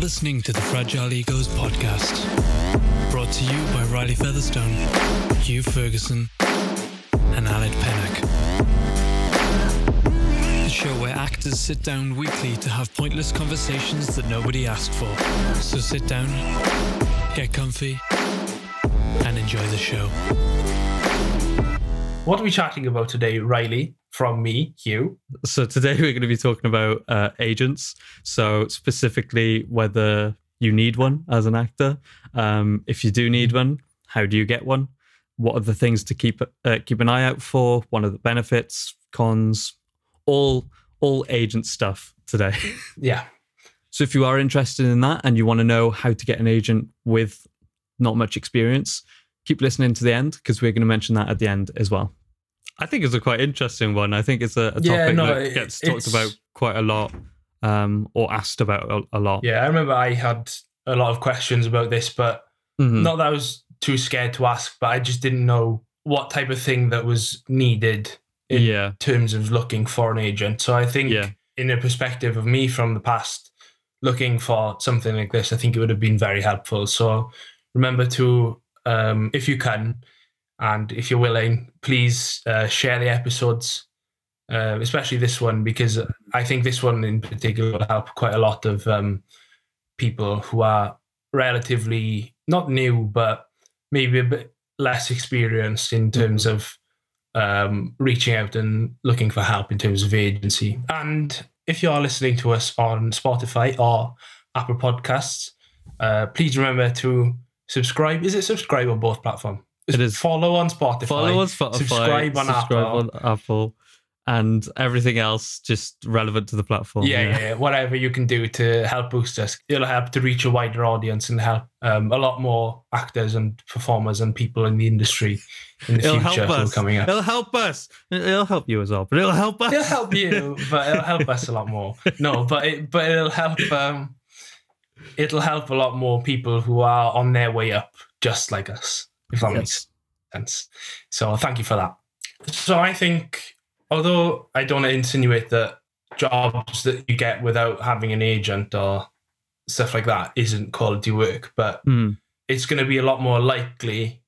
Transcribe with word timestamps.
listening 0.00 0.40
to 0.40 0.50
the 0.50 0.60
Fragile 0.62 1.12
Egos 1.12 1.46
podcast, 1.48 2.24
brought 3.10 3.30
to 3.32 3.44
you 3.44 3.62
by 3.74 3.84
Riley 3.92 4.14
Featherstone, 4.14 4.72
Hugh 5.42 5.62
Ferguson, 5.62 6.30
and 6.40 7.46
Aled 7.46 7.70
Pennock. 7.82 8.20
The 10.64 10.70
show 10.70 10.88
where 11.00 11.14
actors 11.14 11.60
sit 11.60 11.82
down 11.82 12.16
weekly 12.16 12.56
to 12.56 12.70
have 12.70 12.94
pointless 12.96 13.30
conversations 13.30 14.16
that 14.16 14.26
nobody 14.30 14.66
asked 14.66 14.94
for. 14.94 15.14
So 15.56 15.76
sit 15.76 16.06
down, 16.06 16.28
get 17.36 17.52
comfy, 17.52 18.00
and 19.26 19.36
enjoy 19.36 19.66
the 19.66 19.76
show. 19.76 20.06
What 22.24 22.40
are 22.40 22.42
we 22.42 22.50
chatting 22.50 22.86
about 22.86 23.10
today, 23.10 23.38
Riley? 23.38 23.96
From 24.20 24.42
me, 24.42 24.74
Hugh. 24.76 25.18
So 25.46 25.64
today 25.64 25.94
we're 25.94 26.12
going 26.12 26.20
to 26.20 26.28
be 26.28 26.36
talking 26.36 26.68
about 26.68 27.04
uh, 27.08 27.30
agents. 27.38 27.94
So 28.22 28.68
specifically 28.68 29.64
whether 29.70 30.36
you 30.58 30.72
need 30.72 30.96
one 30.96 31.24
as 31.30 31.46
an 31.46 31.54
actor. 31.54 31.96
Um, 32.34 32.84
if 32.86 33.02
you 33.02 33.10
do 33.10 33.30
need 33.30 33.52
one, 33.52 33.78
how 34.08 34.26
do 34.26 34.36
you 34.36 34.44
get 34.44 34.66
one? 34.66 34.88
What 35.38 35.56
are 35.56 35.60
the 35.60 35.72
things 35.72 36.04
to 36.04 36.14
keep 36.14 36.42
uh, 36.66 36.80
keep 36.84 37.00
an 37.00 37.08
eye 37.08 37.24
out 37.24 37.40
for? 37.40 37.82
One 37.88 38.04
of 38.04 38.12
the 38.12 38.18
benefits, 38.18 38.94
cons, 39.10 39.72
all 40.26 40.68
all 41.00 41.24
agent 41.30 41.64
stuff 41.64 42.14
today. 42.26 42.52
Yeah. 42.98 43.24
so 43.88 44.04
if 44.04 44.14
you 44.14 44.26
are 44.26 44.38
interested 44.38 44.84
in 44.84 45.00
that 45.00 45.22
and 45.24 45.38
you 45.38 45.46
want 45.46 45.60
to 45.60 45.64
know 45.64 45.90
how 45.90 46.12
to 46.12 46.26
get 46.26 46.38
an 46.40 46.46
agent 46.46 46.88
with 47.06 47.46
not 47.98 48.18
much 48.18 48.36
experience, 48.36 49.02
keep 49.46 49.62
listening 49.62 49.94
to 49.94 50.04
the 50.04 50.12
end 50.12 50.32
because 50.32 50.60
we're 50.60 50.72
going 50.72 50.82
to 50.82 50.86
mention 50.86 51.14
that 51.14 51.30
at 51.30 51.38
the 51.38 51.48
end 51.48 51.70
as 51.76 51.90
well. 51.90 52.14
I 52.80 52.86
think 52.86 53.04
it's 53.04 53.14
a 53.14 53.20
quite 53.20 53.40
interesting 53.40 53.94
one. 53.94 54.12
I 54.14 54.22
think 54.22 54.42
it's 54.42 54.56
a, 54.56 54.68
a 54.68 54.70
topic 54.72 54.84
Yeah, 54.86 55.12
no, 55.12 55.26
that 55.26 55.42
it- 55.42 55.54
gets 55.54 55.78
talked 55.80 56.06
about 56.06 56.34
quite 56.54 56.76
a 56.76 56.82
lot 56.82 57.12
um, 57.62 58.08
or 58.14 58.32
asked 58.32 58.60
about 58.60 58.90
a, 58.90 59.02
a 59.12 59.20
lot. 59.20 59.40
Yeah, 59.44 59.62
I 59.62 59.66
remember 59.66 59.92
I 59.92 60.14
had 60.14 60.50
a 60.86 60.96
lot 60.96 61.10
of 61.10 61.20
questions 61.20 61.66
about 61.66 61.90
this, 61.90 62.08
but 62.10 62.44
Mhm. 62.80 63.02
not 63.02 63.16
that 63.16 63.26
I 63.26 63.30
was 63.30 63.62
too 63.82 63.98
scared 63.98 64.32
to 64.34 64.46
ask, 64.46 64.76
but 64.80 64.86
I 64.88 64.98
just 65.00 65.20
didn't 65.20 65.44
know 65.44 65.84
what 66.04 66.30
type 66.30 66.48
of 66.48 66.58
thing 66.60 66.88
that 66.90 67.04
was 67.04 67.42
needed 67.48 68.16
in 68.48 68.62
yeah. 68.62 68.92
terms 68.98 69.34
of 69.34 69.50
looking 69.50 69.84
for 69.84 70.10
an 70.10 70.18
agent. 70.18 70.62
So 70.62 70.74
I 70.74 70.86
think, 70.86 71.10
Yeah. 71.10 71.30
in 71.58 71.70
a 71.70 71.76
perspective 71.76 72.38
of 72.38 72.46
me 72.46 72.66
from 72.68 72.94
the 72.94 73.00
past, 73.00 73.52
looking 74.00 74.38
for 74.38 74.76
something 74.80 75.14
like 75.14 75.30
this, 75.30 75.52
I 75.52 75.56
think 75.58 75.76
it 75.76 75.80
would 75.80 75.90
have 75.90 76.00
been 76.00 76.16
very 76.18 76.40
helpful. 76.40 76.86
So 76.86 77.30
remember 77.74 78.06
to, 78.06 78.60
um, 78.86 79.30
if 79.34 79.46
you 79.46 79.58
can, 79.58 80.02
and 80.60 80.92
if 80.92 81.10
you're 81.10 81.18
willing, 81.18 81.72
please 81.80 82.42
uh, 82.46 82.66
share 82.66 82.98
the 82.98 83.08
episodes, 83.08 83.86
uh, 84.52 84.78
especially 84.80 85.16
this 85.16 85.40
one, 85.40 85.64
because 85.64 85.98
I 86.34 86.44
think 86.44 86.64
this 86.64 86.82
one 86.82 87.02
in 87.02 87.22
particular 87.22 87.72
will 87.72 87.86
help 87.88 88.14
quite 88.14 88.34
a 88.34 88.38
lot 88.38 88.66
of 88.66 88.86
um, 88.86 89.22
people 89.96 90.40
who 90.40 90.60
are 90.60 90.98
relatively 91.32 92.34
not 92.46 92.70
new, 92.70 93.04
but 93.04 93.46
maybe 93.90 94.18
a 94.18 94.24
bit 94.24 94.54
less 94.78 95.10
experienced 95.10 95.94
in 95.94 96.10
terms 96.10 96.44
of 96.44 96.76
um, 97.34 97.94
reaching 97.98 98.34
out 98.34 98.54
and 98.54 98.96
looking 99.02 99.30
for 99.30 99.42
help 99.42 99.72
in 99.72 99.78
terms 99.78 100.02
of 100.02 100.12
agency. 100.12 100.78
And 100.90 101.42
if 101.66 101.82
you 101.82 101.90
are 101.90 102.00
listening 102.00 102.36
to 102.38 102.52
us 102.52 102.74
on 102.78 103.12
Spotify 103.12 103.78
or 103.78 104.14
Apple 104.54 104.74
Podcasts, 104.74 105.52
uh, 106.00 106.26
please 106.26 106.58
remember 106.58 106.90
to 106.90 107.34
subscribe. 107.68 108.24
Is 108.24 108.34
it 108.34 108.42
subscribe 108.42 108.88
on 108.88 109.00
both 109.00 109.22
platforms? 109.22 109.60
It 109.94 110.00
is. 110.00 110.16
Follow 110.16 110.54
on 110.54 110.68
Spotify. 110.70 111.06
Follow 111.06 111.38
on 111.40 111.46
Spotify, 111.46 111.74
Subscribe 111.76 112.36
on 112.36 112.46
subscribe 112.46 112.86
Apple. 112.86 112.98
on 112.98 113.10
Apple, 113.32 113.74
and 114.26 114.68
everything 114.76 115.18
else 115.18 115.58
just 115.60 115.96
relevant 116.06 116.48
to 116.50 116.56
the 116.56 116.62
platform. 116.62 117.06
yeah, 117.06 117.22
yeah, 117.22 117.38
yeah, 117.40 117.54
whatever 117.54 117.96
you 117.96 118.10
can 118.10 118.26
do 118.26 118.46
to 118.46 118.86
help 118.86 119.10
boost 119.10 119.38
us. 119.38 119.58
It'll 119.68 119.86
help 119.86 120.10
to 120.10 120.20
reach 120.20 120.44
a 120.44 120.50
wider 120.50 120.84
audience 120.84 121.28
and 121.30 121.40
help 121.40 121.64
um, 121.82 122.12
a 122.12 122.16
lot 122.18 122.40
more 122.40 122.82
actors 122.92 123.34
and 123.34 123.60
performers 123.66 124.20
and 124.20 124.34
people 124.34 124.66
in 124.66 124.76
the 124.76 124.86
industry 124.86 125.40
in 125.88 125.94
the 125.94 126.00
It'll 126.00 126.20
future 126.20 126.46
help 126.46 126.50
us. 126.60 126.74
coming 126.74 126.98
up. 126.98 127.08
It'll 127.08 127.22
help 127.22 127.54
us. 127.54 127.88
It'll 128.10 128.44
help 128.44 128.68
you 128.68 128.80
as 128.82 128.90
well, 128.90 129.06
but 129.10 129.18
it'll 129.18 129.32
help 129.32 129.60
us. 129.62 129.72
It'll 129.72 129.84
help 129.84 130.14
you, 130.14 130.56
but 130.70 130.88
it'll 130.88 131.02
help 131.02 131.28
us 131.28 131.48
a 131.48 131.52
lot 131.52 131.66
more. 131.68 131.94
No, 132.20 132.44
but 132.44 132.66
it, 132.66 132.90
but 132.90 133.10
it'll 133.10 133.30
help. 133.30 133.58
Um, 133.72 134.14
it'll 135.16 135.40
help 135.40 135.70
a 135.70 135.74
lot 135.74 135.96
more 135.96 136.22
people 136.22 136.60
who 136.60 136.80
are 136.82 137.12
on 137.14 137.32
their 137.32 137.50
way 137.50 137.72
up, 137.72 137.94
just 138.20 138.52
like 138.52 138.68
us. 138.70 139.06
If 139.32 139.40
that 139.40 139.52
makes 139.52 139.88
sense. 140.32 140.68
So 141.10 141.36
thank 141.36 141.58
you 141.58 141.64
for 141.64 141.76
that. 141.76 141.96
So 142.52 142.78
I 142.78 142.92
think, 142.92 143.54
although 143.90 144.48
I 144.54 144.64
don't 144.64 144.84
insinuate 144.84 145.50
that 145.50 145.78
jobs 146.16 146.82
that 146.84 147.08
you 147.08 147.16
get 147.16 147.42
without 147.42 147.80
having 147.82 148.12
an 148.12 148.22
agent 148.22 148.74
or 148.74 149.06
stuff 149.68 149.94
like 149.94 150.06
that 150.06 150.32
isn't 150.36 150.72
quality 150.72 151.10
work, 151.10 151.52
but 151.56 151.84
Mm. 151.86 152.18
it's 152.48 152.66
going 152.66 152.78
to 152.80 152.84
be 152.88 152.98
a 152.98 153.02
lot 153.02 153.20
more 153.20 153.40
likely 153.40 154.22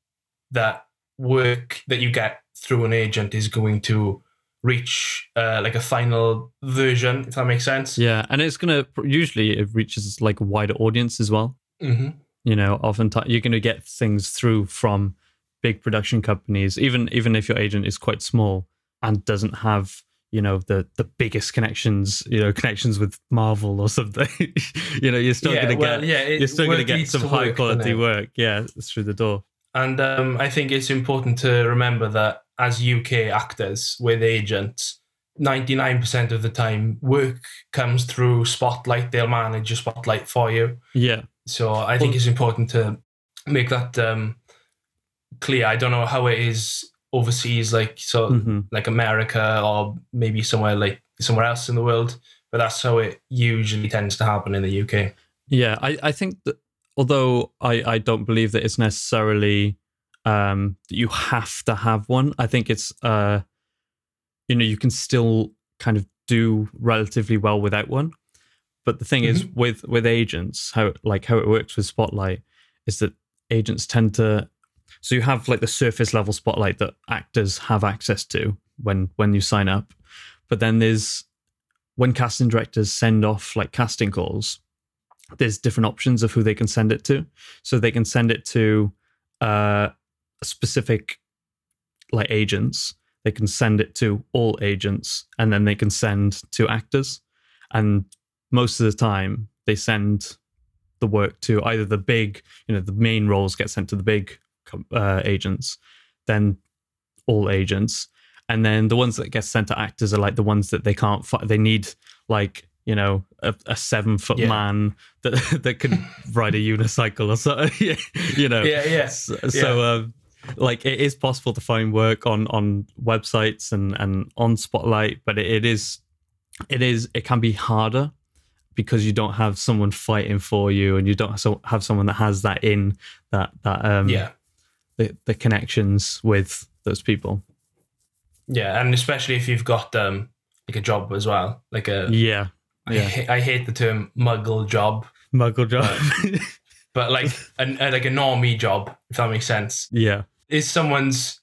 that 0.53 0.87
work 1.19 1.83
that 1.89 2.01
you 2.01 2.11
get 2.11 2.41
through 2.57 2.85
an 2.85 2.93
agent 2.93 3.35
is 3.35 3.49
going 3.49 3.81
to 3.81 4.23
reach 4.63 5.29
uh, 5.35 5.61
like 5.63 5.75
a 5.75 5.81
final 5.81 6.53
version, 6.63 7.25
if 7.27 7.35
that 7.35 7.47
makes 7.47 7.65
sense. 7.65 7.99
Yeah, 7.99 8.25
and 8.31 8.41
it's 8.41 8.57
gonna 8.57 8.87
usually 9.03 9.59
it 9.59 9.69
reaches 9.75 10.21
like 10.21 10.39
a 10.39 10.45
wider 10.45 10.75
audience 10.75 11.19
as 11.19 11.31
well. 11.31 11.57
hmm 11.81 12.11
You 12.45 12.57
know, 12.57 12.75
oftentimes 12.83 13.29
you're 13.29 13.41
gonna 13.41 13.61
get 13.61 13.85
things 13.85 14.31
through 14.31 14.67
from 14.67 15.15
big 15.63 15.81
production 15.83 16.23
companies, 16.23 16.79
even 16.79 17.09
even 17.13 17.37
if 17.37 17.49
your 17.49 17.59
agent 17.59 17.87
is 17.87 17.99
quite 17.99 18.23
small 18.23 18.67
and 19.03 19.25
doesn't 19.25 19.59
have 19.59 20.03
you 20.33 20.41
know 20.41 20.59
the 20.59 20.87
the 20.97 21.05
biggest 21.05 21.53
connections, 21.55 22.23
you 22.27 22.41
know, 22.41 22.53
connections 22.53 22.99
with 22.99 23.19
Marvel 23.31 23.81
or 23.81 23.89
something. 23.89 24.29
you 25.03 25.11
know, 25.11 25.19
you're 25.19 25.35
still 25.35 25.55
yeah, 25.55 25.63
gonna 25.63 25.77
well, 25.77 26.01
get 26.01 26.09
yeah, 26.09 26.21
it- 26.21 26.41
you're 26.41 26.49
still 26.49 26.67
gonna 26.67 26.85
get 26.85 27.07
some 27.09 27.23
high 27.23 27.49
work, 27.49 27.57
quality 27.57 27.95
work. 27.95 28.31
Yeah, 28.37 28.65
through 28.83 29.05
the 29.05 29.15
door. 29.15 29.45
And 29.75 30.01
um, 30.01 30.37
I 30.39 30.51
think 30.51 30.71
it's 30.71 30.91
important 30.91 31.39
to 31.39 31.51
remember 31.67 32.09
that 32.09 32.43
as 32.59 32.83
UK 32.87 33.13
actors 33.33 33.97
with 33.99 34.23
agents, 34.23 35.01
99% 35.41 36.31
of 36.31 36.43
the 36.43 36.51
time, 36.51 36.99
work 37.01 37.39
comes 37.73 38.05
through 38.05 38.45
Spotlight. 38.45 39.13
They'll 39.13 39.27
manage 39.27 39.71
your 39.71 39.79
Spotlight 39.79 40.29
for 40.29 40.51
you. 40.51 40.77
Yeah, 40.95 41.23
So 41.47 41.75
I 41.75 41.99
think 41.99 42.15
it's 42.15 42.27
important 42.27 42.71
to 42.71 42.99
make 43.47 43.69
that 43.71 43.99
um, 43.99 44.37
clear. 45.41 45.67
I 45.67 45.77
don't 45.77 45.91
know 45.91 46.07
how 46.07 46.27
it 46.27 46.39
is 46.39 46.91
overseas, 47.13 47.73
like 47.73 47.95
so, 47.99 48.31
Mhm. 48.31 48.67
like 48.73 48.87
America 48.87 49.61
or 49.65 49.97
maybe 50.13 50.43
somewhere 50.43 50.77
like 50.77 51.03
somewhere 51.21 51.45
else 51.45 51.69
in 51.69 51.75
the 51.75 51.83
world, 51.83 52.19
but 52.51 52.59
that's 52.59 52.83
how 52.83 52.99
it 52.99 53.21
usually 53.29 53.89
tends 53.89 54.17
to 54.17 54.25
happen 54.25 54.55
in 54.55 54.63
the 54.63 54.83
UK. 54.83 55.15
Yeah, 55.49 55.79
I, 55.83 55.99
I 56.03 56.13
think 56.13 56.39
that 56.45 56.57
although 56.97 57.53
I, 57.61 57.83
I 57.95 57.99
don't 57.99 58.25
believe 58.25 58.53
that 58.53 58.65
it's 58.65 58.79
necessarily 58.79 59.77
um, 60.25 60.77
that 60.89 60.97
you 60.97 61.09
have 61.09 61.63
to 61.65 61.75
have 61.75 62.09
one, 62.09 62.33
I 62.39 62.47
think 62.47 62.71
it's 62.71 62.93
uh, 63.03 63.41
you 64.49 64.55
know 64.57 64.65
you 64.65 64.77
can 64.77 64.91
still 64.91 65.53
kind 65.79 65.97
of 65.97 66.07
do 66.29 66.69
relatively 66.79 67.37
well 67.37 67.61
without 67.61 67.89
one. 67.89 68.13
But 68.85 68.99
the 68.99 69.05
thing 69.05 69.25
is 69.25 69.47
with 69.55 69.85
with 69.85 70.07
agents, 70.07 70.73
how 70.73 70.93
like 71.05 71.27
how 71.27 71.39
it 71.39 71.49
works 71.49 71.77
with 71.77 71.87
Spotlight 71.87 72.43
is 72.87 72.99
that 72.99 73.13
agents 73.51 73.87
tend 73.87 74.15
to 74.15 74.49
so 75.01 75.15
you 75.15 75.23
have 75.23 75.49
like 75.49 75.61
the 75.61 75.67
surface 75.67 76.13
level 76.13 76.33
spotlight 76.33 76.79
that 76.79 76.95
actors 77.09 77.59
have 77.59 77.85
access 77.85 78.25
to 78.27 78.57
when 78.83 79.11
when 79.17 79.33
you 79.35 79.41
sign 79.41 79.69
up, 79.69 79.95
but 80.49 80.61
then 80.61 80.79
there's 80.79 81.25
when 81.97 82.13
casting 82.13 82.49
directors 82.49 82.93
send 82.93 83.25
off 83.25 83.55
like 83.55 83.73
casting 83.73 84.11
calls 84.11 84.61
there's 85.39 85.59
different 85.59 85.87
options 85.87 86.23
of 86.23 86.33
who 86.33 86.43
they 86.43 86.55
can 86.55 86.67
send 86.67 86.93
it 86.93 87.05
to. 87.05 87.27
So 87.63 87.79
they 87.79 87.91
can 87.91 88.05
send 88.05 88.31
it 88.31 88.45
to 88.47 88.93
uh, 89.41 89.91
specific 90.43 91.19
like 92.13 92.27
agents. 92.31 92.95
They 93.25 93.33
can 93.33 93.47
send 93.47 93.81
it 93.81 93.95
to 93.97 94.23
all 94.33 94.59
agents, 94.61 95.27
and 95.39 95.53
then 95.53 95.65
they 95.65 95.75
can 95.75 95.91
send 95.91 96.43
to 96.53 96.69
actors. 96.69 97.21
And 97.73 98.05
most 98.53 98.81
of 98.81 98.87
the 98.87 98.97
time, 98.97 99.49
they 99.67 99.75
send 99.75 100.37
the 101.01 101.07
work 101.07 101.41
to 101.41 101.63
either 101.65 101.85
the 101.85 101.99
big, 101.99 102.43
you 102.69 102.75
know, 102.75 102.81
the 102.81 102.93
main 102.93 103.27
roles 103.27 103.57
get 103.57 103.71
sent 103.71 103.89
to 103.89 103.97
the 103.97 104.03
big 104.03 104.39
uh, 104.93 105.21
agents, 105.25 105.79
then 106.27 106.57
all 107.27 107.51
agents, 107.51 108.09
and 108.49 108.65
then 108.65 108.89
the 108.89 108.97
ones 108.97 109.17
that 109.17 109.31
get 109.31 109.45
sent 109.45 109.69
to 109.69 109.79
actors 109.79 110.13
are 110.13 110.19
like 110.19 110.37
the 110.37 110.43
ones 110.43 110.71
that 110.71 110.85
they 110.85 110.95
can't. 110.95 111.25
Fi- 111.25 111.45
they 111.45 111.59
need 111.59 111.89
like 112.29 112.69
you 112.85 112.95
know 112.95 113.25
a, 113.43 113.55
a 113.67 113.77
seven 113.77 114.19
foot 114.19 114.39
Yeah. 114.39 114.49
man 114.49 114.95
that 115.23 115.33
that 115.63 115.79
can 115.81 116.05
ride 116.33 116.55
a 116.55 116.59
unicycle 116.59 117.29
or 117.31 117.37
something. 117.37 117.97
you 118.37 118.49
know. 118.49 118.63
Yeah, 118.63 118.85
yeah. 118.85 119.09
So, 119.09 119.37
so 119.49 119.83
um, 119.83 120.15
like 120.57 120.85
it 120.85 121.01
is 121.01 121.15
possible 121.15 121.53
to 121.53 121.61
find 121.61 121.93
work 121.93 122.27
on 122.27 122.47
on 122.49 122.87
websites 123.03 123.73
and 123.73 123.99
and 124.01 124.31
on 124.37 124.57
Spotlight, 124.57 125.21
but 125.25 125.39
it, 125.39 125.47
it 125.47 125.65
is 125.65 125.99
it 126.69 126.83
is 126.83 127.09
it 127.15 127.25
can 127.25 127.41
be 127.41 127.53
harder 127.53 128.13
because 128.75 129.05
you 129.07 129.13
don't 129.13 129.35
have 129.35 129.59
someone 129.59 129.91
fighting 129.91 130.39
for 130.39 130.71
you 130.73 130.97
and 130.97 131.07
you 131.07 131.15
don't 131.15 131.41
have 131.65 131.85
someone 131.85 132.07
that 132.07 132.15
has 132.15 132.43
that 132.43 132.63
in 132.65 132.97
that 133.31 133.51
that 133.63 133.85
um 133.85 134.09
Yeah. 134.09 134.31
the, 134.97 135.17
the 135.27 135.35
connections 135.35 136.21
with 136.23 136.67
those 136.85 137.03
people. 137.03 137.43
Yeah, 138.49 138.81
and 138.81 138.93
especially 138.95 139.37
if 139.37 139.49
you've 139.49 139.65
got 139.65 139.95
um 139.97 140.29
like 140.69 140.77
a 140.77 140.81
job 140.81 141.13
as 141.13 141.27
well, 141.27 141.63
like 141.71 141.89
a 141.89 142.09
Yeah. 142.11 142.49
I 142.87 142.95
Yeah. 142.95 143.09
ha- 143.09 143.33
I 143.35 143.41
hate 143.41 143.67
the 143.67 143.73
term 143.73 144.11
muggle 144.17 144.69
job. 144.69 145.07
Muggle 145.35 145.69
job. 145.69 146.41
but 146.93 147.11
like 147.19 147.31
an, 147.59 147.77
a, 147.81 147.91
like 147.91 148.05
a 148.05 148.11
normie 148.11 148.59
job, 148.59 148.95
if 149.11 149.17
that 149.17 149.31
makes 149.31 149.47
sense, 149.47 149.89
yeah. 149.93 150.23
is 150.49 150.69
someone's 150.71 151.41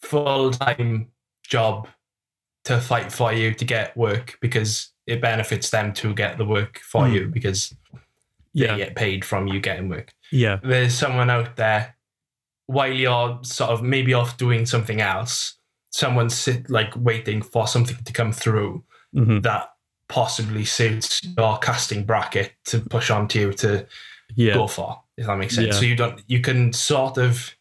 full 0.00 0.50
time 0.52 1.08
job 1.42 1.88
to 2.64 2.80
fight 2.80 3.12
for 3.12 3.32
you 3.32 3.52
to 3.54 3.64
get 3.64 3.96
work 3.96 4.38
because 4.40 4.88
it 5.06 5.20
benefits 5.20 5.70
them 5.70 5.92
to 5.94 6.12
get 6.14 6.36
the 6.38 6.44
work 6.44 6.78
for 6.80 7.04
Mm. 7.04 7.12
you 7.14 7.28
because 7.28 7.74
they 8.54 8.66
get 8.76 8.96
paid 8.96 9.24
from 9.24 9.46
you 9.46 9.60
getting 9.60 9.88
work. 9.88 10.12
Yeah. 10.32 10.58
There's 10.62 10.94
someone 10.94 11.30
out 11.30 11.56
there 11.56 11.96
while 12.66 12.92
you're 12.92 13.38
sort 13.42 13.70
of 13.70 13.82
maybe 13.82 14.12
off 14.14 14.36
doing 14.36 14.66
something 14.66 15.00
else, 15.00 15.54
someone 15.90 16.28
sit 16.30 16.68
like 16.68 16.92
waiting 16.96 17.40
for 17.42 17.66
something 17.68 17.96
to 18.04 18.12
come 18.12 18.32
through 18.32 18.82
hmm 19.14 19.40
that 19.40 19.70
possibly 20.08 20.64
suits 20.64 21.20
your 21.36 21.58
casting 21.58 22.04
bracket 22.04 22.52
to 22.64 22.80
push 22.80 23.10
onto 23.10 23.38
you 23.40 23.52
to 23.52 23.86
Yeah. 24.34 24.54
go 24.54 24.66
for, 24.66 25.02
if 25.16 25.26
that 25.26 25.36
makes 25.36 25.54
sense. 25.54 25.66
Yeah. 25.68 25.72
So 25.80 25.84
you 25.84 25.96
don't 25.96 26.22
you 26.26 26.40
can 26.40 26.72
sort 26.72 27.18
of 27.18 27.54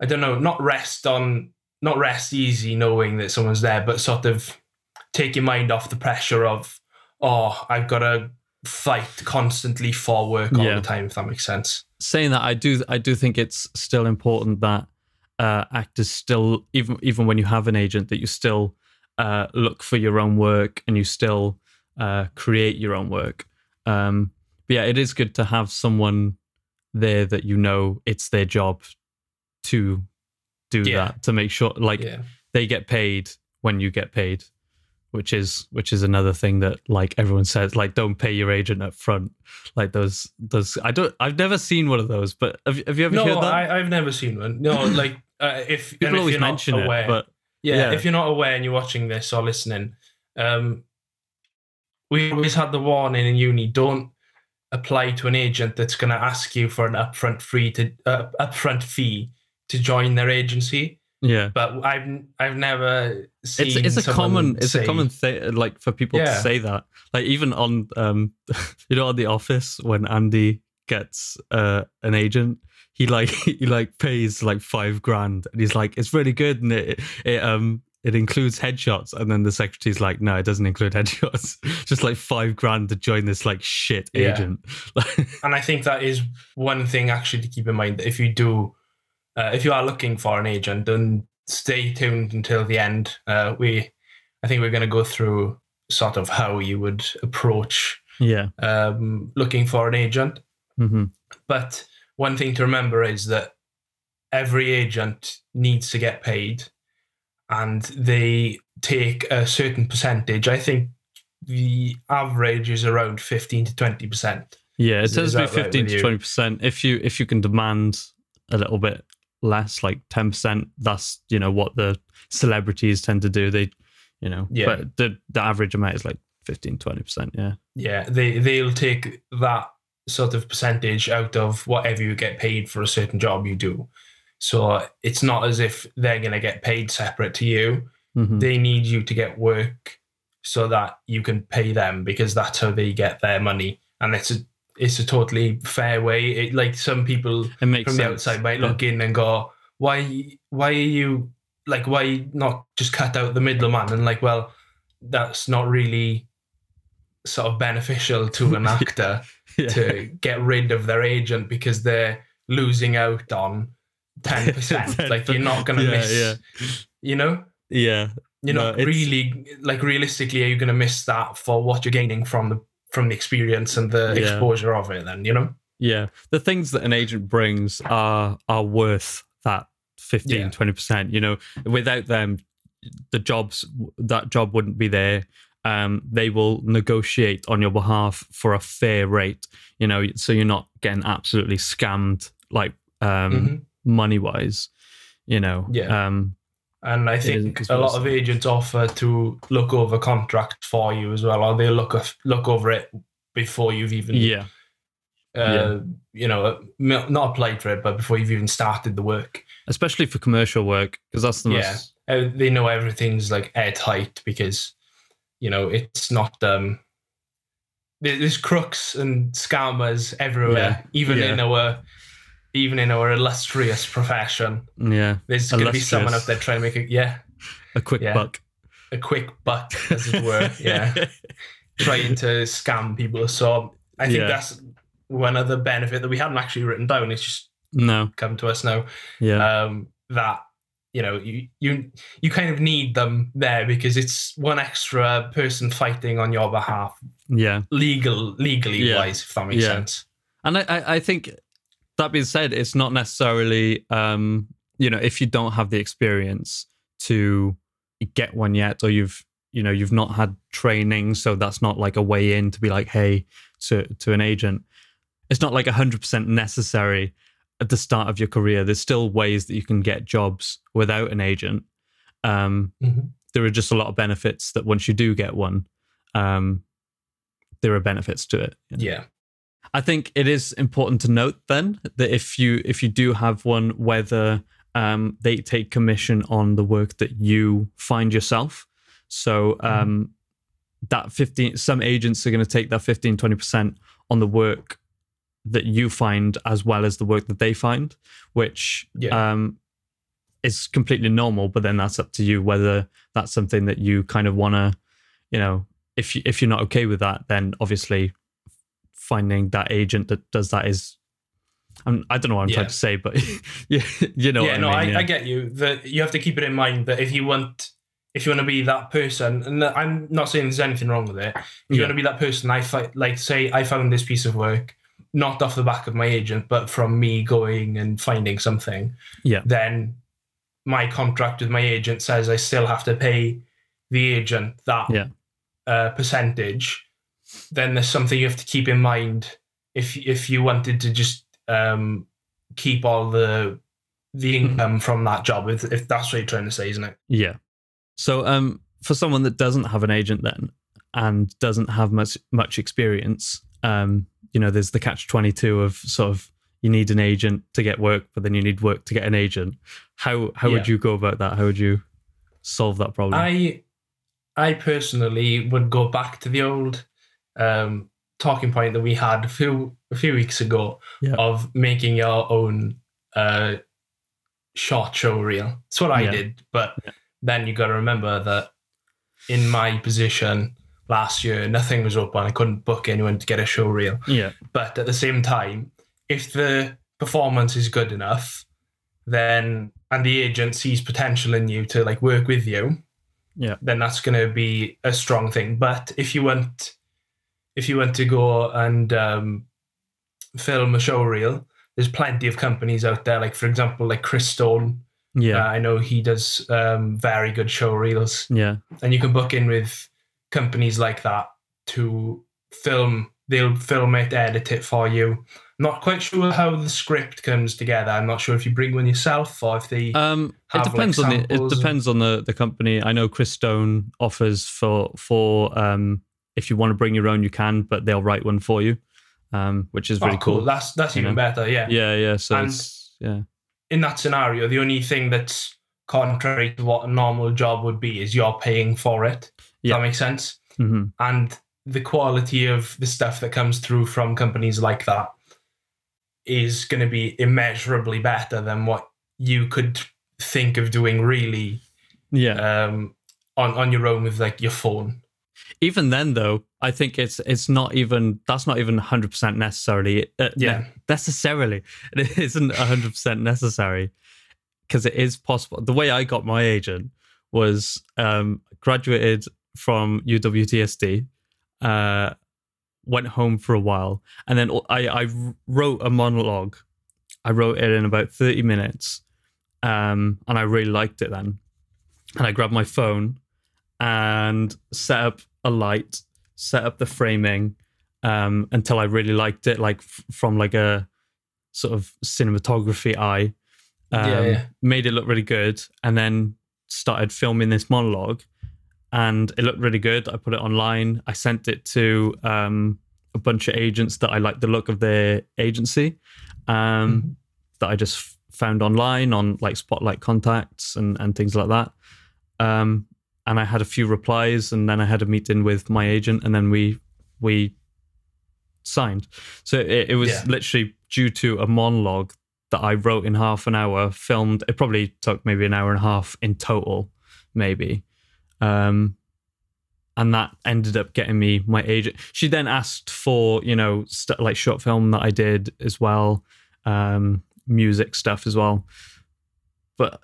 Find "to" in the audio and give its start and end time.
8.00-8.30, 25.36-25.44, 29.64-30.02, 31.24-31.32, 55.12-55.28, 56.10-56.16, 57.72-57.92, 59.68-59.78, 66.20-66.34, 82.88-82.96, 87.42-87.48, 94.90-94.96, 102.56-102.62, 105.90-105.98, 113.64-113.74, 115.32-115.38, 115.86-116.00, 123.22-123.28, 136.32-136.40, 137.34-137.44, 139.02-139.12, 158.28-158.54, 159.68-160.06, 165.78-165.84, 170.68-170.72, 198.86-199.38, 225.66-225.72, 226.58-226.62, 232.16-232.44, 238.38-238.46, 257.00-257.56, 262.52-262.60, 263.60-263.82, 263.96-264.12, 278.28-278.38, 281.02-281.10, 292.44-292.48, 302.12-302.22, 304.54-304.78, 312.68-312.74, 316.12-316.18, 318.40-318.46, 321.90-321.94, 332.84-332.94, 338.36-338.46, 340.80-340.90, 346.46-346.50, 357.54-357.62, 358.86-358.94, 366.20-366.28, 377.68-377.74, 383.18-383.26, 391.66-391.84, 394.18-394.32, 397.96-398.04, 411.68-412.22, 426.70-426.74, 436.54-436.64, 446.80-446.90, 501.66-502.14, 521.10-521.38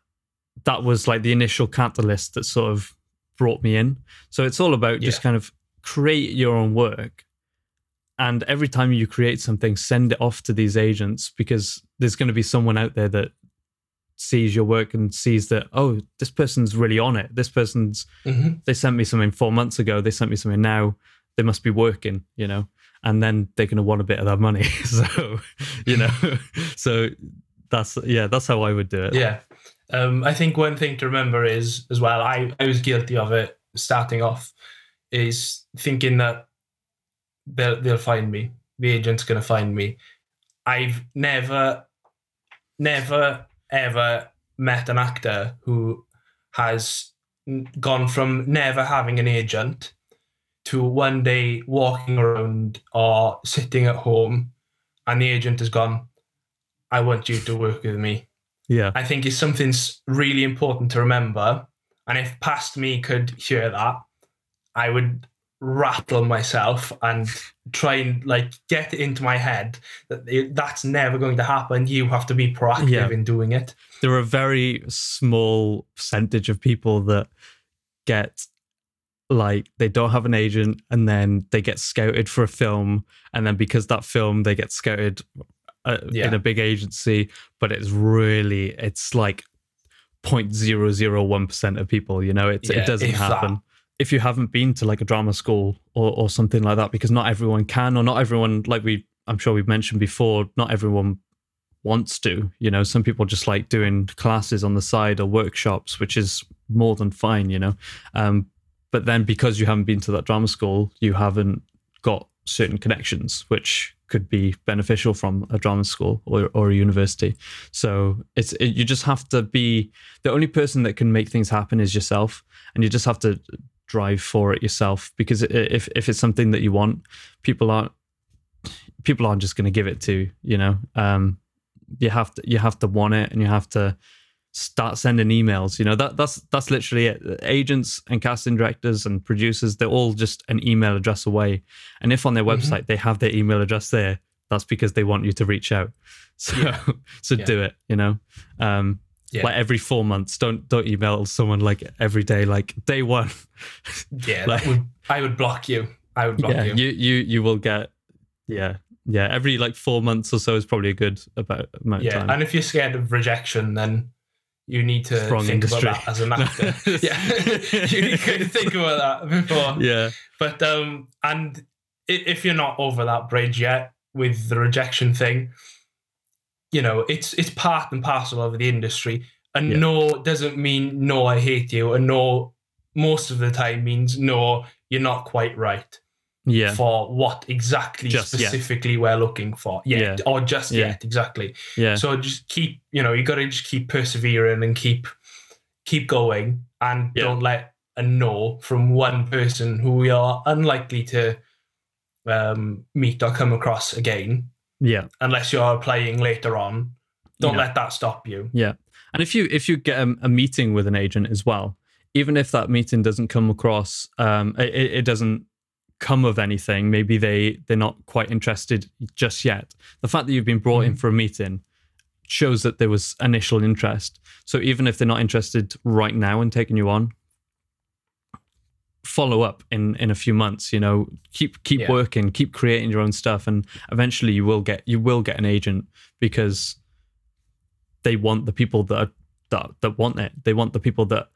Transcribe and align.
that 0.65 0.83
was 0.83 1.07
like 1.09 1.23
the 1.23 1.33
initial 1.33 1.67
catalyst 1.67 2.35
that 2.35 2.45
sort 2.45 2.73
of 2.73 2.95
brought 3.37 3.63
me 3.63 3.77
in. 3.77 3.99
So 4.31 4.45
it's 4.45 4.61
all 4.61 4.75
about 4.75 5.01
just 5.01 5.19
Yeah. 5.19 5.23
kind 5.23 5.37
of 5.37 5.53
create 5.83 6.31
your 6.31 6.57
own 6.57 6.75
work. 6.75 7.25
And 8.19 8.43
every 8.45 8.69
time 8.69 8.93
you 8.93 9.07
create 9.07 9.41
something, 9.41 9.77
send 9.77 10.13
it 10.13 10.21
off 10.21 10.43
to 10.45 10.53
these 10.53 10.77
agents 10.77 11.33
because 11.37 11.83
there's 11.99 12.15
going 12.17 12.29
to 12.29 12.33
be 12.33 12.43
someone 12.43 12.79
out 12.79 12.95
there 12.95 13.09
that 13.09 13.33
sees 14.17 14.55
your 14.55 14.65
work 14.65 14.95
and 14.95 15.13
sees 15.13 15.49
that, 15.49 15.67
oh, 15.73 16.01
this 16.21 16.31
person's 16.31 16.77
really 16.77 17.01
on 17.01 17.17
it. 17.17 17.35
This 17.35 17.49
person's 17.49 18.07
Mhm. 18.25 18.65
they 18.65 18.75
sent 18.75 18.95
me 18.97 19.03
something 19.03 19.33
four 19.33 19.51
months 19.51 19.81
ago. 19.81 20.01
They 20.01 20.13
sent 20.13 20.31
me 20.31 20.37
something 20.37 20.61
now. 20.61 20.97
They 21.37 21.43
must 21.43 21.65
be 21.65 21.71
working, 21.71 22.25
you 22.37 22.47
know. 22.47 22.69
and 23.07 23.23
then 23.23 23.47
they're 23.57 23.67
going 23.67 23.77
to 23.77 23.83
want 23.83 24.01
a 24.01 24.05
bit 24.05 24.19
of 24.19 24.25
that 24.25 24.41
money. 24.41 24.63
so, 24.87 25.39
you 25.85 25.95
know, 25.99 26.09
so 26.77 27.11
that's 27.69 27.99
yeah, 28.07 28.29
that's 28.29 28.47
how 28.47 28.63
I 28.63 28.73
would 28.73 28.89
do 28.89 29.05
it. 29.05 29.13
Yeah. 29.15 29.41
Um, 29.93 30.25
I 30.25 30.33
think 30.33 30.57
one 30.57 30.77
thing 30.77 30.97
to 30.99 31.07
remember 31.07 31.45
is 31.45 31.87
as 31.91 32.01
well, 32.01 32.21
I, 32.21 32.53
I 32.59 32.67
was 32.67 32.81
guilty 32.81 33.17
of 33.17 33.33
it 33.33 33.59
starting 33.77 34.23
off, 34.23 34.53
is 35.11 35.65
thinking 35.77 36.17
that 36.19 36.49
they'll 37.47 37.81
they'll 37.81 37.99
find 37.99 38.31
me. 38.31 38.53
The 38.79 38.91
agent's 38.91 39.25
gonna 39.25 39.43
find 39.43 39.75
me. 39.75 39.99
I've 40.67 41.03
never, 41.15 41.85
never, 42.79 43.47
ever 43.71 44.29
met 44.57 44.89
an 44.89 44.99
actor 44.99 45.57
who 45.61 46.07
has 46.53 47.13
gone 47.79 48.09
from 48.09 48.51
never 48.51 48.85
having 48.85 49.19
an 49.19 49.29
agent 49.29 49.93
to 50.65 50.83
one 50.83 51.23
day 51.23 51.63
walking 51.67 52.17
around 52.17 52.81
or 52.93 53.41
sitting 53.45 53.87
at 53.87 53.97
home 53.97 54.53
and 55.07 55.21
the 55.21 55.29
agent 55.29 55.59
has 55.61 55.69
gone, 55.69 56.09
I 56.91 57.01
want 57.01 57.29
you 57.29 57.39
to 57.41 57.57
work 57.57 57.83
with 57.83 57.97
me. 57.97 58.29
Yeah. 58.69 58.93
I 58.95 59.05
think 59.05 59.27
it's 59.27 59.37
something 59.37 59.73
really 60.07 60.45
important 60.45 60.91
to 60.93 61.01
remember. 61.01 61.67
And 62.07 62.19
if 62.19 62.39
past 62.41 62.77
me 62.77 63.01
could 63.01 63.31
hear 63.31 63.71
that, 63.71 63.97
I 64.75 64.91
would 64.91 65.27
rattle 65.61 66.25
myself 66.25 66.93
and 67.01 67.29
try 67.73 67.95
and 67.95 68.25
like 68.27 68.53
get 68.69 68.93
it 68.93 69.01
into 69.01 69.23
my 69.23 69.39
head 69.39 69.79
that 70.09 70.51
that's 70.55 70.85
never 70.85 71.17
going 71.17 71.37
to 71.39 71.43
happen. 71.43 71.87
You 71.87 72.07
have 72.07 72.27
to 72.27 72.35
be 72.35 72.53
proactive 72.53 72.91
yeah. 72.91 73.09
in 73.09 73.25
doing 73.25 73.53
it. 73.53 73.75
There 74.03 74.11
are 74.11 74.19
a 74.19 74.25
very 74.25 74.85
small 74.89 75.87
percentage 75.97 76.49
of 76.49 76.61
people 76.61 77.01
that 77.03 77.29
get 78.07 78.47
like 79.31 79.71
they 79.79 79.89
don't 79.89 80.11
have 80.11 80.27
an 80.27 80.35
agent 80.35 80.83
and 80.91 81.09
then 81.09 81.47
they 81.51 81.63
get 81.63 81.79
scouted 81.79 82.29
for 82.29 82.45
a 82.45 82.49
film 82.49 83.05
and 83.33 83.47
then 83.47 83.57
because 83.57 83.87
that 83.87 84.05
film 84.05 84.43
they 84.43 84.55
get 84.55 84.71
scouted 84.71 85.23
uh, 85.85 85.99
yeah. 86.11 86.27
in 86.27 86.35
a 86.35 86.39
big 86.39 86.59
agency 86.59 87.31
but 87.61 87.73
it's 87.73 87.91
really 87.91 88.71
it's 88.73 89.15
like 89.15 89.45
0.001% 90.23 91.81
of 91.81 91.89
people 91.89 92.23
you 92.23 92.33
know 92.33 92.49
it, 92.49 92.67
yeah, 92.69 92.79
it 92.79 92.87
doesn't 92.87 93.11
happen 93.13 93.55
that. 93.55 93.61
if 93.99 94.13
you 94.13 94.21
haven't 94.21 94.51
been 94.51 94.73
to 94.73 94.85
like 94.87 95.01
a 95.01 95.05
drama 95.05 95.33
school 95.33 95.77
or, 95.95 96.13
or 96.17 96.31
something 96.31 96.63
like 96.63 96.77
that 96.77 96.91
because 96.91 97.11
not 97.11 97.29
everyone 97.29 97.65
can 97.65 97.97
or 97.97 98.03
not 98.03 98.19
everyone 98.19 98.63
like 98.67 98.83
we 98.83 99.07
i'm 99.27 99.39
sure 99.39 99.53
we've 99.53 99.69
mentioned 99.69 100.01
before 100.01 100.47
not 100.57 100.71
everyone 100.71 101.19
wants 101.83 102.19
to 102.19 102.51
you 102.59 102.71
know 102.71 102.83
some 102.83 103.03
people 103.03 103.27
just 103.27 103.47
like 103.47 103.69
doing 103.69 104.07
classes 104.17 104.65
on 104.65 104.75
the 104.75 104.83
side 104.83 105.21
or 105.21 105.27
workshops 105.27 106.01
which 106.01 106.17
is 106.17 106.43
more 106.69 106.97
than 106.97 107.11
fine 107.11 107.51
you 107.51 107.59
know 107.59 107.75
um, 108.15 108.47
but 108.91 109.05
then 109.05 109.23
because 109.23 109.61
you 109.61 109.67
haven't 109.67 109.85
been 109.85 110.01
to 110.01 110.11
that 110.11 110.25
drama 110.25 110.49
school 110.49 110.91
you 111.01 111.13
haven't 111.13 111.63
got 112.01 112.27
certain 112.47 112.79
connections 112.79 113.45
which 113.49 113.95
could 114.15 114.29
be 114.29 114.55
beneficial 114.65 115.13
from 115.13 115.45
a 115.51 115.59
drama 115.59 115.83
school 115.83 116.23
or, 116.25 116.49
or 116.55 116.71
a 116.71 116.75
university. 116.75 117.35
So 117.73 118.23
it's 118.37 118.53
it, 118.53 118.77
you 118.77 118.85
just 118.85 119.03
have 119.03 119.29
to 119.31 119.43
be 119.43 119.91
the 120.23 120.31
only 120.31 120.47
person 120.47 120.85
that 120.85 120.95
can 120.95 121.11
make 121.11 121.29
things 121.29 121.51
happen 121.51 121.81
is 121.81 121.97
yourself 121.97 122.45
and 122.73 122.85
you 122.85 122.89
just 122.89 123.07
have 123.07 123.19
to 123.19 123.41
drive 123.89 124.23
for 124.23 124.53
it 124.53 124.63
yourself 124.63 125.11
because 125.17 125.43
if 125.43 125.89
if 125.97 126.09
it's 126.09 126.21
something 126.21 126.53
that 126.53 126.63
you 126.63 126.71
want 126.71 127.01
people 127.43 127.73
aren't 127.73 127.91
people 129.03 129.27
aren't 129.27 129.43
just 129.43 129.57
going 129.57 129.65
to 129.65 129.79
give 129.79 129.89
it 129.89 130.01
to 130.03 130.31
you 130.45 130.59
know? 130.59 130.79
Um 130.95 131.39
you 131.99 132.11
have 132.11 132.33
to 132.37 132.43
you 132.45 132.59
have 132.59 132.79
to 132.79 132.87
want 132.87 133.15
it 133.15 133.33
and 133.33 133.43
you 133.43 133.49
have 133.49 133.69
to 133.71 133.97
start 134.57 134.97
sending 134.97 135.29
emails 135.31 135.81
you 135.81 135.85
know 135.85 135.97
that 135.97 136.17
that's 136.17 136.37
that's 136.53 136.71
literally 136.71 137.07
it 137.07 137.41
agents 137.43 138.01
and 138.09 138.23
casting 138.23 138.57
directors 138.57 139.05
and 139.05 139.25
producers 139.25 139.77
they're 139.77 139.89
all 139.89 140.13
just 140.13 140.45
an 140.49 140.65
email 140.67 140.95
address 140.95 141.27
away 141.27 141.61
and 142.01 142.13
if 142.13 142.25
on 142.25 142.35
their 142.35 142.45
mm-hmm. 142.45 142.61
website 142.61 142.87
they 142.87 142.95
have 142.95 143.19
their 143.19 143.35
email 143.35 143.61
address 143.61 143.91
there 143.91 144.21
that's 144.51 144.63
because 144.63 144.93
they 144.93 145.03
want 145.03 145.25
you 145.25 145.33
to 145.33 145.45
reach 145.45 145.73
out 145.73 145.91
so 146.37 146.57
yeah. 146.57 146.81
so 147.21 147.35
yeah. 147.35 147.45
do 147.45 147.63
it 147.63 147.75
you 147.89 147.97
know 147.97 148.17
um 148.61 149.01
yeah. 149.33 149.43
like 149.43 149.57
every 149.57 149.79
four 149.79 150.05
months 150.05 150.39
don't 150.39 150.69
don't 150.69 150.87
email 150.87 151.27
someone 151.27 151.59
like 151.59 151.83
every 151.99 152.23
day 152.23 152.45
like 152.45 152.75
day 152.87 153.03
one 153.03 153.31
yeah 154.25 154.45
like, 154.47 154.65
would, 154.67 154.85
i 155.09 155.21
would 155.21 155.37
block 155.37 155.69
you 155.69 155.89
i 156.15 156.29
would 156.29 156.37
block 156.37 156.55
yeah, 156.55 156.63
you 156.63 156.75
you 156.75 156.91
you 156.91 157.15
you 157.15 157.43
will 157.43 157.59
get 157.59 157.91
yeah 158.47 158.77
yeah, 159.07 159.29
every 159.31 159.59
like 159.59 159.75
four 159.75 160.01
months 160.01 160.33
or 160.33 160.39
so 160.39 160.57
is 160.57 160.65
probably 160.65 160.89
a 160.89 160.95
good 160.95 161.21
about 161.37 161.69
amount 161.85 162.05
yeah, 162.05 162.21
time. 162.21 162.31
and 162.31 162.43
if 162.43 162.55
you're 162.55 162.63
scared 162.63 162.95
of 162.95 163.13
rejection, 163.13 163.75
then 163.75 164.11
you 164.67 164.83
need 164.83 165.05
to 165.07 165.17
think 165.17 165.49
industry. 165.51 165.89
about 165.89 166.05
that 166.05 166.09
as 166.09 166.21
an 166.21 166.33
actor. 166.33 166.75
yeah, 167.03 167.21
you 167.87 168.03
need 168.03 168.19
to 168.19 168.49
think 168.49 168.75
about 168.75 169.29
that 169.29 169.29
before. 169.29 169.83
Yeah, 169.83 170.11
but 170.39 170.63
um, 170.63 171.09
and 171.23 171.65
if 172.09 172.45
you're 172.45 172.55
not 172.55 172.77
over 172.79 173.05
that 173.05 173.29
bridge 173.29 173.61
yet 173.61 173.93
with 174.15 174.49
the 174.49 174.59
rejection 174.59 175.15
thing, 175.15 175.53
you 176.73 176.83
know 176.83 177.05
it's 177.09 177.35
it's 177.35 177.51
part 177.51 177.93
and 177.93 178.03
parcel 178.03 178.43
of 178.43 178.59
the 178.59 178.69
industry. 178.69 179.25
And 179.57 179.71
yeah. 179.71 179.79
no 179.79 180.23
doesn't 180.23 180.57
mean 180.57 181.07
no, 181.07 181.27
I 181.27 181.41
hate 181.41 181.73
you, 181.73 181.93
and 181.93 182.07
no 182.07 182.55
most 182.95 183.31
of 183.31 183.39
the 183.39 183.51
time 183.51 183.85
means 183.85 184.19
no, 184.19 184.65
you're 184.89 185.01
not 185.01 185.25
quite 185.25 185.57
right 185.57 186.01
yeah. 186.47 186.75
for 186.75 187.13
what 187.15 187.45
exactly 187.49 188.09
just 188.09 188.29
specifically 188.29 188.93
yet. 188.93 189.01
we're 189.01 189.17
looking 189.17 189.55
for. 189.55 189.83
Yet, 189.85 190.01
yeah. 190.01 190.25
Or 190.27 190.41
just 190.41 190.71
yeah. 190.71 190.87
yet, 190.87 191.05
exactly. 191.05 191.55
Yeah. 191.77 191.95
So 191.95 192.17
just 192.17 192.49
keep, 192.49 192.81
you 192.93 193.03
know, 193.03 193.13
you 193.13 193.23
gotta 193.23 193.47
just 193.47 193.65
keep 193.65 193.89
persevering 193.89 194.63
and 194.63 194.77
keep 194.77 195.07
keep 195.85 196.09
going 196.09 196.65
and 196.81 197.11
yeah. 197.15 197.25
don't 197.25 197.41
let 197.41 197.75
a 197.97 198.03
no 198.03 198.59
from 198.63 198.91
one 198.91 199.27
person 199.27 199.79
who 199.79 199.93
we 199.93 200.11
are 200.11 200.43
unlikely 200.47 201.05
to 201.05 201.37
um, 202.27 202.85
meet 202.95 203.23
or 203.23 203.31
come 203.31 203.53
across 203.53 203.93
again. 203.93 204.51
Yeah. 204.81 205.09
Unless 205.21 205.53
you're 205.53 205.79
playing 205.79 206.19
later 206.19 206.57
on. 206.57 206.93
Don't 207.41 207.57
let 207.57 207.75
that 207.75 207.93
stop 207.93 208.27
you. 208.27 208.49
Yeah. 208.53 208.75
And 209.13 209.23
if 209.23 209.35
you 209.35 209.47
if 209.51 209.69
you 209.69 209.77
get 209.77 209.99
a, 209.99 210.15
a, 210.23 210.29
meeting 210.29 210.73
with 210.73 210.87
an 210.87 210.95
agent 210.95 211.27
as 211.31 211.45
well, 211.45 211.77
even 212.15 212.37
if 212.37 212.51
that 212.53 212.71
meeting 212.71 213.03
doesn't 213.03 213.29
come 213.29 213.51
across, 213.51 214.09
um, 214.19 214.55
it, 214.59 214.75
it 214.75 215.05
doesn't 215.05 215.45
come 216.01 216.25
of 216.25 216.39
anything. 216.39 216.91
Maybe 216.91 217.17
they 217.19 217.59
they're 217.67 217.77
not 217.77 217.97
quite 218.07 218.31
interested 218.31 218.91
just 219.15 219.45
yet. 219.45 219.75
The 220.03 220.09
fact 220.09 220.27
that 220.27 220.33
you've 220.33 220.45
been 220.45 220.59
brought 220.59 220.81
mm-hmm. 220.81 220.93
in 220.93 220.97
for 220.97 221.09
a 221.09 221.13
meeting 221.13 221.63
shows 222.27 222.63
that 222.63 222.79
there 222.79 222.89
was 222.89 223.15
initial 223.21 223.63
interest. 223.63 224.19
So 224.47 224.59
even 224.59 224.87
if 224.87 224.99
they're 224.99 225.07
not 225.07 225.21
interested 225.21 225.75
right 225.85 226.15
now 226.15 226.41
in 226.41 226.51
taking 226.51 226.77
you 226.77 226.89
on, 226.89 227.11
follow 229.05 229.43
up 229.43 229.63
in 229.71 229.95
in 229.97 230.11
a 230.11 230.15
few 230.15 230.35
months. 230.35 230.73
You 230.73 230.81
know, 230.81 231.09
keep 231.33 231.63
keep 231.65 231.81
yeah. 231.81 231.91
working, 231.91 232.31
keep 232.33 232.53
creating 232.53 232.91
your 232.91 233.01
own 233.01 233.13
stuff, 233.13 233.47
and 233.47 233.67
eventually 233.93 234.33
you 234.33 234.45
will 234.45 234.61
get 234.61 234.83
you 234.87 234.99
will 234.99 235.23
get 235.23 235.39
an 235.39 235.45
agent 235.45 235.87
because 236.21 236.77
they 238.03 238.17
want 238.17 238.47
the 238.47 238.53
people 238.53 238.83
that 238.85 238.99
are, 238.99 239.11
that 239.51 239.71
that 239.81 239.99
want 239.99 240.19
it. 240.19 240.33
They 240.45 240.55
want 240.55 240.73
the 240.73 240.81
people 240.81 241.07
that 241.07 241.29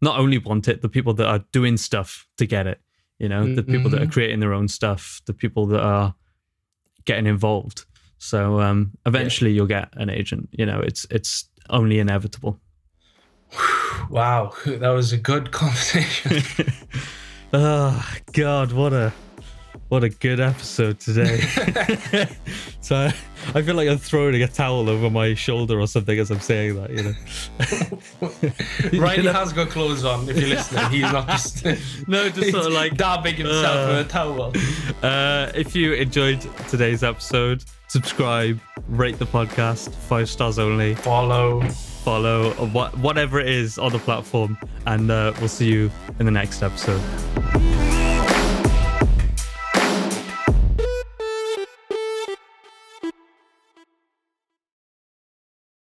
not 0.00 0.18
only 0.18 0.38
want 0.38 0.68
it, 0.68 0.82
the 0.82 0.88
people 0.88 1.14
that 1.14 1.26
are 1.26 1.44
doing 1.52 1.76
stuff 1.76 2.26
to 2.36 2.46
get 2.46 2.66
it 2.66 2.80
you 3.18 3.28
know 3.28 3.44
mm-hmm. 3.44 3.54
the 3.54 3.62
people 3.62 3.90
that 3.90 4.00
are 4.00 4.04
mm-hmm. 4.04 4.12
creating 4.12 4.40
their 4.40 4.52
own 4.52 4.68
stuff 4.68 5.20
the 5.26 5.34
people 5.34 5.66
that 5.66 5.80
are 5.80 6.14
getting 7.04 7.26
involved 7.26 7.84
so 8.18 8.60
um, 8.60 8.92
eventually 9.06 9.50
yeah. 9.50 9.56
you'll 9.56 9.66
get 9.66 9.88
an 9.94 10.10
agent 10.10 10.48
you 10.52 10.66
know 10.66 10.80
it's 10.80 11.06
it's 11.10 11.48
only 11.70 11.98
inevitable 11.98 12.58
wow 14.10 14.52
that 14.66 14.90
was 14.90 15.12
a 15.12 15.18
good 15.18 15.50
conversation 15.52 16.42
oh 17.52 18.04
god 18.32 18.72
what 18.72 18.92
a 18.92 19.12
what 19.88 20.04
a 20.04 20.08
good 20.08 20.40
episode 20.40 20.98
today. 20.98 21.40
so 22.80 22.96
I, 22.96 23.14
I, 23.54 23.62
feel 23.62 23.74
like 23.74 23.88
I'm 23.88 23.98
throwing 23.98 24.42
a 24.42 24.48
towel 24.48 24.88
over 24.88 25.10
my 25.10 25.34
shoulder 25.34 25.78
or 25.80 25.86
something 25.86 26.18
as 26.18 26.30
I'm 26.30 26.40
saying 26.40 26.76
that, 26.76 26.90
you 26.90 27.02
know. 27.02 28.98
Riley 29.04 29.26
has 29.28 29.52
got 29.52 29.68
clothes 29.68 30.04
on 30.04 30.28
if 30.28 30.36
you're 30.36 30.48
listening. 30.48 30.90
He's 30.90 31.02
not 31.02 31.28
just 31.28 31.64
No, 32.08 32.28
just 32.28 32.50
sort 32.50 32.66
of 32.66 32.72
like 32.72 32.96
dabbing 32.96 33.36
himself 33.36 33.76
uh, 33.76 33.92
with 33.92 34.06
a 34.06 34.10
towel. 34.10 34.52
Uh, 35.02 35.52
if 35.54 35.76
you 35.76 35.92
enjoyed 35.92 36.40
today's 36.68 37.02
episode, 37.02 37.64
subscribe, 37.88 38.58
rate 38.88 39.18
the 39.18 39.26
podcast, 39.26 39.94
five 39.94 40.28
stars 40.28 40.58
only. 40.58 40.94
Follow. 40.96 41.62
Follow, 42.04 42.50
what, 42.66 42.96
whatever 42.98 43.40
it 43.40 43.48
is 43.48 43.78
on 43.78 43.92
the 43.92 43.98
platform. 43.98 44.58
And 44.86 45.10
uh, 45.10 45.32
we'll 45.38 45.48
see 45.48 45.70
you 45.70 45.90
in 46.18 46.26
the 46.26 46.32
next 46.32 46.62
episode. 46.62 47.00